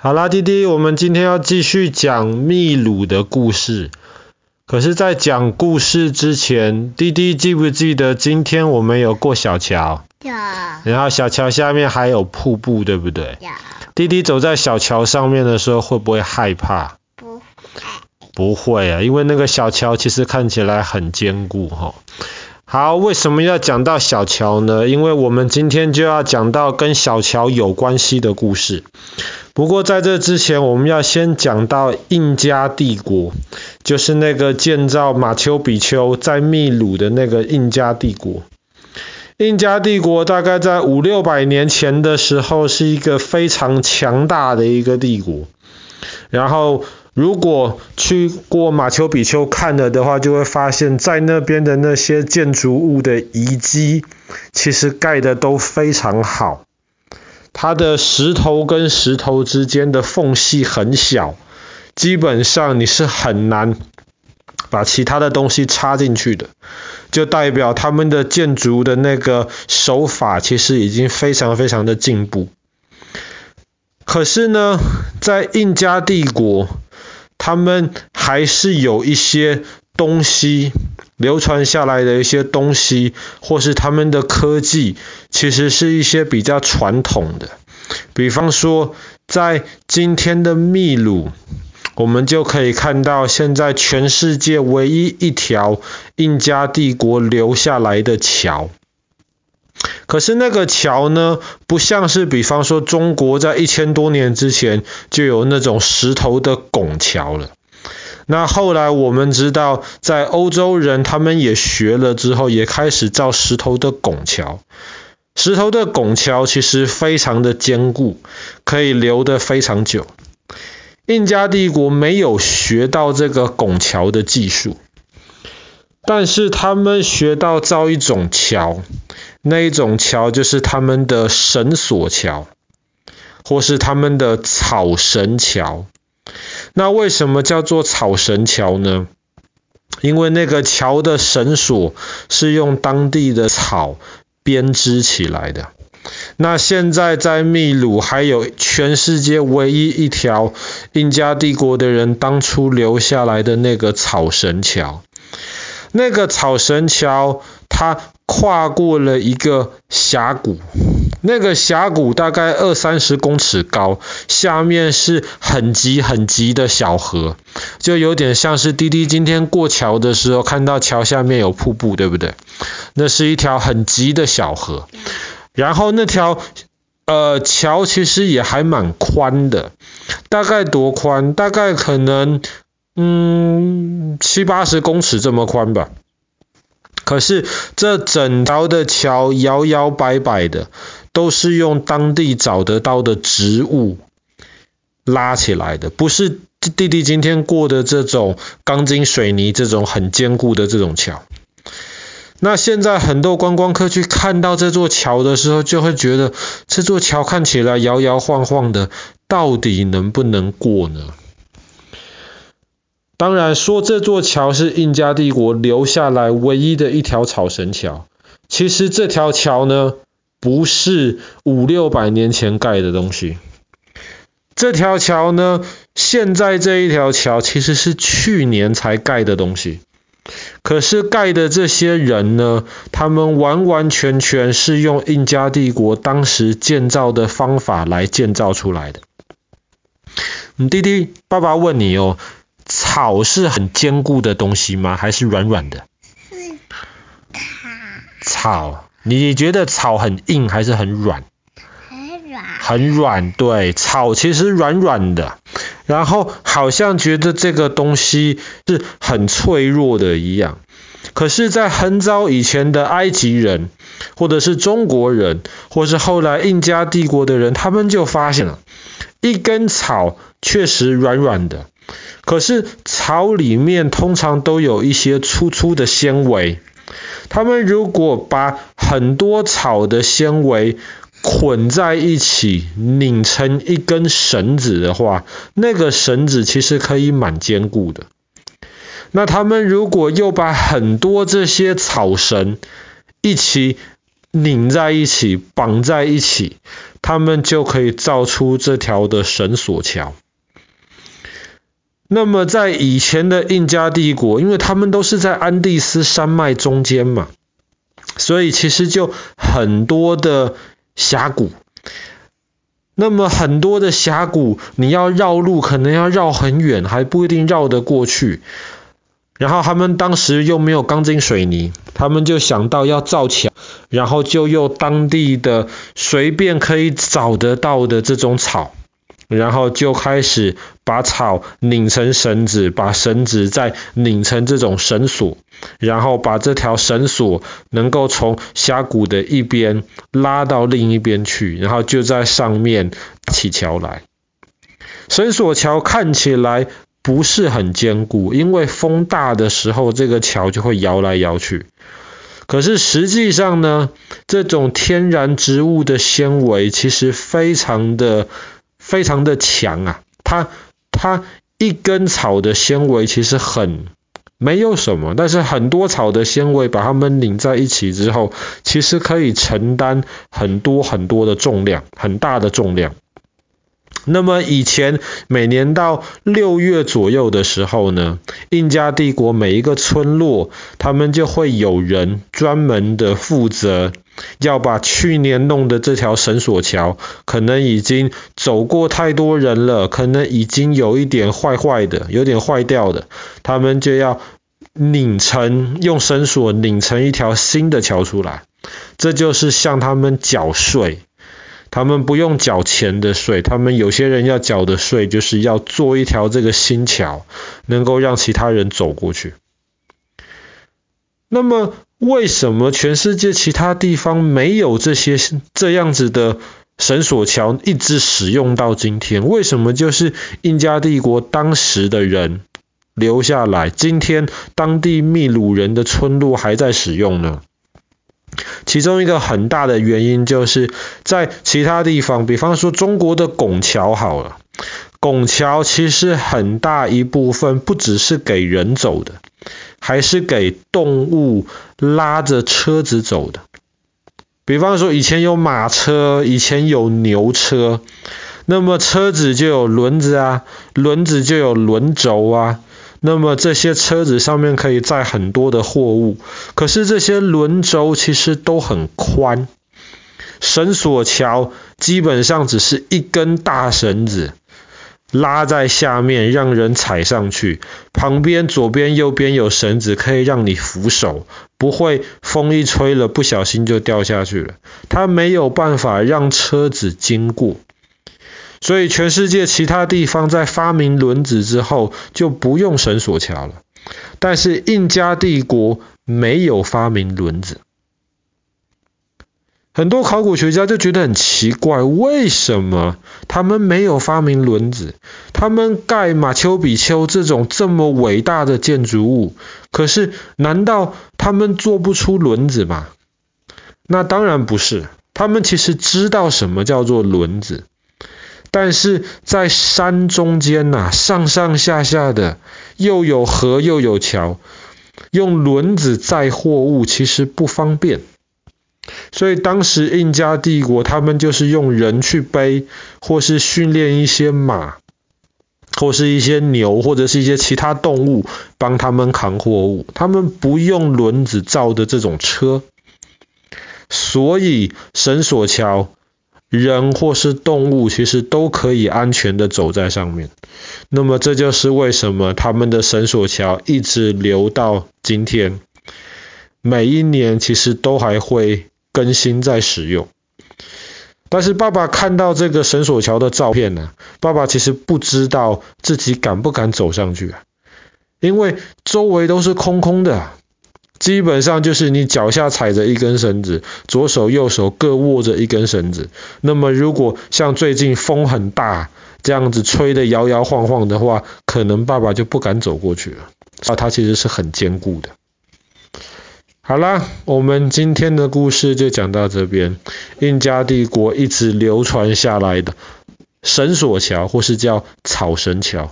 [0.00, 3.90] 好啦，弟弟，我们今天要继续讲秘鲁的故事。
[4.64, 10.04] 可是，在讲故事之前，弟弟记不记得今天我们有过小桥？
[10.22, 10.30] 有。
[10.84, 13.38] 然后小桥下面还有瀑布，对不对？
[13.40, 13.48] 有。
[13.96, 16.98] 弟弟走在小桥上面的时候，会不会害怕？
[17.16, 17.42] 不会。
[18.34, 21.92] 不会啊，因为那个小桥其实看起来很坚固哈。
[22.70, 24.86] 好，为什么要讲到小乔呢？
[24.86, 28.84] 因为我们今天就要讲到跟小乔有关系的故事。
[29.54, 33.32] 不过在这之前，我们要先讲到印加帝国，
[33.84, 38.42] 就是那个建造马丘比丘在秘鲁的那个印加帝国。
[39.38, 45.46] 印加帝国大概在五六百年前的时候，是一个非常强大的一个帝国。
[46.28, 46.84] 然后，
[47.18, 54.04] 如果去过马丘比丘看了的话，就会发现，在那边的那些建筑物的遗迹，
[54.52, 56.62] 其实盖的都非常好。
[57.52, 61.34] 它的石头跟石头之间的缝隙很小，
[61.96, 63.76] 基本上你是很难
[64.70, 66.46] 把其他的东西插进去的，
[67.10, 72.48] 就代表他们的建筑的那个手法其实已经非常非常的进步。
[74.04, 74.78] 可是呢，
[75.20, 76.68] 在印加帝国，
[77.48, 79.62] 他们还是有一些
[79.96, 80.70] 东西。
[81.16, 84.96] 流传下来的一些东西，或是他们的科技，
[85.30, 87.48] 其实是一些比较传统的。
[88.12, 88.94] 比方说，
[89.26, 91.30] 在今天的秘鲁，
[91.96, 95.80] 我们就可以看到现在全世界唯一一条
[96.16, 98.68] 印加帝国留下来的桥。
[100.06, 107.50] 可是那个桥呢，不像是比方说中国在一千多年之前就有那种石头的拱桥了。
[108.26, 114.60] 那后来我们知道，在欧洲人他们也学了之后，也开始造石头的拱桥。
[115.34, 118.20] 石头的拱桥其实非常的坚固，
[118.64, 120.06] 可以留得非常久。
[121.06, 124.76] 印加帝国没有学到这个拱桥的技术，
[126.02, 128.82] 但是他们学到造一种桥，
[129.48, 132.46] 那一种桥就是他们的绳索桥，
[133.44, 135.86] 或是他们的草绳桥。
[136.74, 139.08] 那为什么叫做草绳桥呢？
[140.02, 141.94] 因为那个桥的绳索
[142.28, 143.96] 是用当地的草
[144.42, 145.68] 编织起来的。
[146.36, 150.52] 那现在在秘鲁还有全世界唯一一条
[150.92, 155.02] 印加帝国的人当初留下来的那个草绳桥。
[155.92, 157.98] 那个草绳桥它
[158.28, 160.58] 跨过了一个峡谷。
[161.20, 167.36] 那个峡谷大概二三十公尺高，下面是很急很急的小河，
[167.78, 172.34] 就有点像是滴滴今天过桥的时候看到桥下面有瀑布，对不对？
[172.94, 174.86] 那是一条很急的小河，
[175.54, 176.38] 然后那条
[177.06, 179.72] 呃桥其实也还蛮宽的，
[180.28, 181.32] 大概多宽？
[181.32, 182.40] 大概可能
[182.94, 185.88] 嗯七八十公尺这么宽吧。
[187.08, 190.68] 可是这整条的桥摇摇摆摆的。
[191.10, 193.98] 都是用当地找得到的植物
[195.04, 196.38] 拉起来的，不是
[196.76, 201.24] 弟弟今天过的这种钢筋水泥这种很坚固的这种桥。
[202.38, 206.32] 那现在很多观光客去看到这座桥的时候，就会觉得
[206.68, 208.90] 这座桥看起来摇摇晃晃的，
[209.26, 211.08] 到底能不能过呢？
[213.18, 218.06] 当然说这座桥是印加帝国留下来唯一的一条草绳桥，
[218.48, 219.94] 其实这条桥呢，
[220.40, 223.36] 不是五六百年前盖的东西。
[224.54, 225.64] 这条桥呢，
[225.96, 229.80] 现在这一条桥其实是去年才盖的东西。
[230.62, 239.00] 可是盖的这些人呢，他们完完全全是用印加帝国当时建造的方法来建造出来的。
[240.54, 242.18] 你弟弟，爸爸问你哦，
[242.68, 244.96] 草是很坚固的东西吗？
[244.96, 245.84] 还是软软的？
[248.20, 248.84] 草。
[249.04, 251.24] 你觉得草很硬还是很软？
[251.88, 252.44] 很软。
[252.60, 255.38] 很软，对，草其实软软的，
[255.86, 260.58] 然后好像觉得这个东西是很脆弱的一样。
[261.14, 263.70] 可是，在很早以前的埃及人，
[264.14, 265.40] 或者是中国人，
[265.70, 268.58] 或是后来印加帝国的人，他们就发现了，
[269.22, 271.66] 一根草确实软软的，
[272.28, 276.58] 可是草里面通常都有一些粗粗的纤维。
[277.30, 280.76] 他们如果把很多草的纤维
[281.22, 288.04] 捆在一起，拧成一根绳子的话，那个绳子其实可以蛮坚固的。
[289.10, 292.58] 那他们如果又把很多这些草绳
[293.22, 293.78] 一起
[294.32, 296.58] 拧在一起，绑在一起，
[297.00, 300.12] 他们就可以造出这条的绳索桥。
[302.10, 307.28] 那么在以前的印加帝国，因为他们都是在安第斯山脉中间嘛，
[308.16, 310.54] 所以其实就很多的
[310.96, 311.50] 峡谷。
[312.94, 318.40] 那么很多的峡谷，你要绕路可能要绕很远，还不一定绕得过去。
[319.38, 323.50] 然后他们当时又没有钢筋水泥，他们就想到要造桥，
[323.88, 328.74] 然后就用当地的随便可以找得到的这种草。
[329.28, 335.36] 然后就开始把草拧成绳子，把绳子再拧成这种绳索，
[335.78, 342.90] 然后把这条绳索能够从峡谷的一边拉到另一边去，然后就在上面
[343.30, 344.02] 起桥来。
[345.10, 346.66] 绳索桥看起来
[347.02, 351.66] 不是很坚固，因为风大的时候，这个桥就会摇来摇去。
[352.46, 353.90] 可是实际上呢，
[354.26, 358.26] 这种天然植物的纤维其实非常的。
[358.88, 360.48] 非常的强啊，它
[360.90, 361.22] 它
[361.58, 363.84] 一根草的纤维其实很
[364.38, 368.32] 没有什么，但是很多草的纤维把它们拧在一起之后，
[368.64, 372.94] 其实可以承担很多很多的重量，很大的重量。
[374.06, 378.18] 那么以前每年到六月左右的时候呢，
[378.48, 380.48] 印加帝国每一个村落，
[380.78, 383.92] 他们就会有人专门的负责。
[384.38, 393.06] 要把去年弄的这条绳索桥，可能已经走过太多人了，可能已经有一点坏坏的，有点坏掉的，
[393.42, 394.20] 他们就要
[394.72, 398.42] 拧成，用绳索拧成一条新的桥出来。
[398.96, 400.98] 这就是向他们缴税，
[401.70, 407.24] 他们不用缴钱的税，他们有些人要缴的税，就是要做一条这个新桥，
[407.66, 409.34] 能够让其他人走过去。
[411.28, 415.16] 那么，为什么全世界其他地方没有这些
[415.52, 416.38] 这样子的
[416.78, 419.26] 绳索桥一直使用到今天？
[419.26, 422.42] 为什么就是印加帝国当时的人
[422.94, 427.40] 留下来，今天当地秘鲁人的村落还在使用呢？
[428.64, 430.70] 其中一个很大的原因就是
[431.02, 434.36] 在其他地方，比方说中国的拱桥好了，
[435.00, 439.14] 拱桥其实很大一部分不只是给人走的。
[439.88, 441.46] 还是给动物
[441.78, 443.40] 拉着车子走的，
[444.44, 447.80] 比方说以前有马车，以前有牛车，
[448.44, 450.44] 那么车子就有轮子啊，
[450.74, 452.60] 轮子就有轮轴啊，
[453.00, 456.18] 那么这些车子上面可以载很多的货物，
[456.54, 459.48] 可是这些轮轴其实都很宽，
[460.38, 464.34] 绳索桥基本上只是一根大绳子。
[465.12, 467.60] 拉在下面，让人踩上去。
[467.92, 471.26] 旁边左边右边有绳子，可以让你扶手，
[471.56, 474.54] 不会风一吹了不小心就掉下去了。
[474.88, 477.56] 它没有办法让车子经过，
[478.60, 483.54] 所以全世界其他地方在发明轮子之后就不用绳索桥了。
[484.18, 487.60] 但是印加帝国没有发明轮子。
[489.78, 492.96] 很多考古学家就觉得很奇怪，为什么
[493.28, 494.96] 他们没有发明轮子？
[495.32, 499.36] 他们盖马丘比丘这种这么伟大的建筑物，
[499.70, 502.88] 可是难道他们做不出轮子吗？
[503.86, 507.62] 那当然不是，他们其实知道什么叫做轮子，
[508.50, 512.38] 但是在山中间呐、啊，上上下下的
[512.78, 514.40] 又有河又有桥，
[515.12, 518.00] 用轮子载货物其实不方便。
[519.18, 522.66] 所以当时印加帝国他们就是用人去背，
[523.00, 524.76] 或是训练一些马，
[525.76, 528.24] 或是一些牛，或者是一些其他动物
[528.58, 529.84] 帮他们扛货物。
[529.92, 532.62] 他们不用轮子造的这种车，
[533.90, 535.88] 所以绳索桥，
[536.48, 540.30] 人或是动物其实都可以安全的走在上面。
[540.90, 545.58] 那么这就是为什么他们的绳索桥一直留到今天，
[546.62, 548.66] 每一年其实都还会。
[548.92, 550.08] 更新在使用，
[551.28, 553.90] 但是爸爸看到这个绳索桥的照片呢，
[554.20, 557.42] 爸爸其实不知道自己敢不敢走上去啊，
[558.20, 560.30] 因为周围都是空空的，
[560.98, 566.08] 基本上就是你脚下踩着一根绳子，左手右手各握着一根绳子。
[566.40, 568.90] 那么如果像最近风很大，
[569.22, 573.30] 这样子吹得摇摇晃晃的话，可能爸爸就不敢走过去了。
[573.66, 575.10] 啊，它其实是很坚固的。
[576.68, 579.78] 好啦，我们今天的故事就讲到这边。
[580.18, 582.74] 印加帝国一直流传下来的
[583.42, 585.90] 绳索桥，或是叫草绳桥。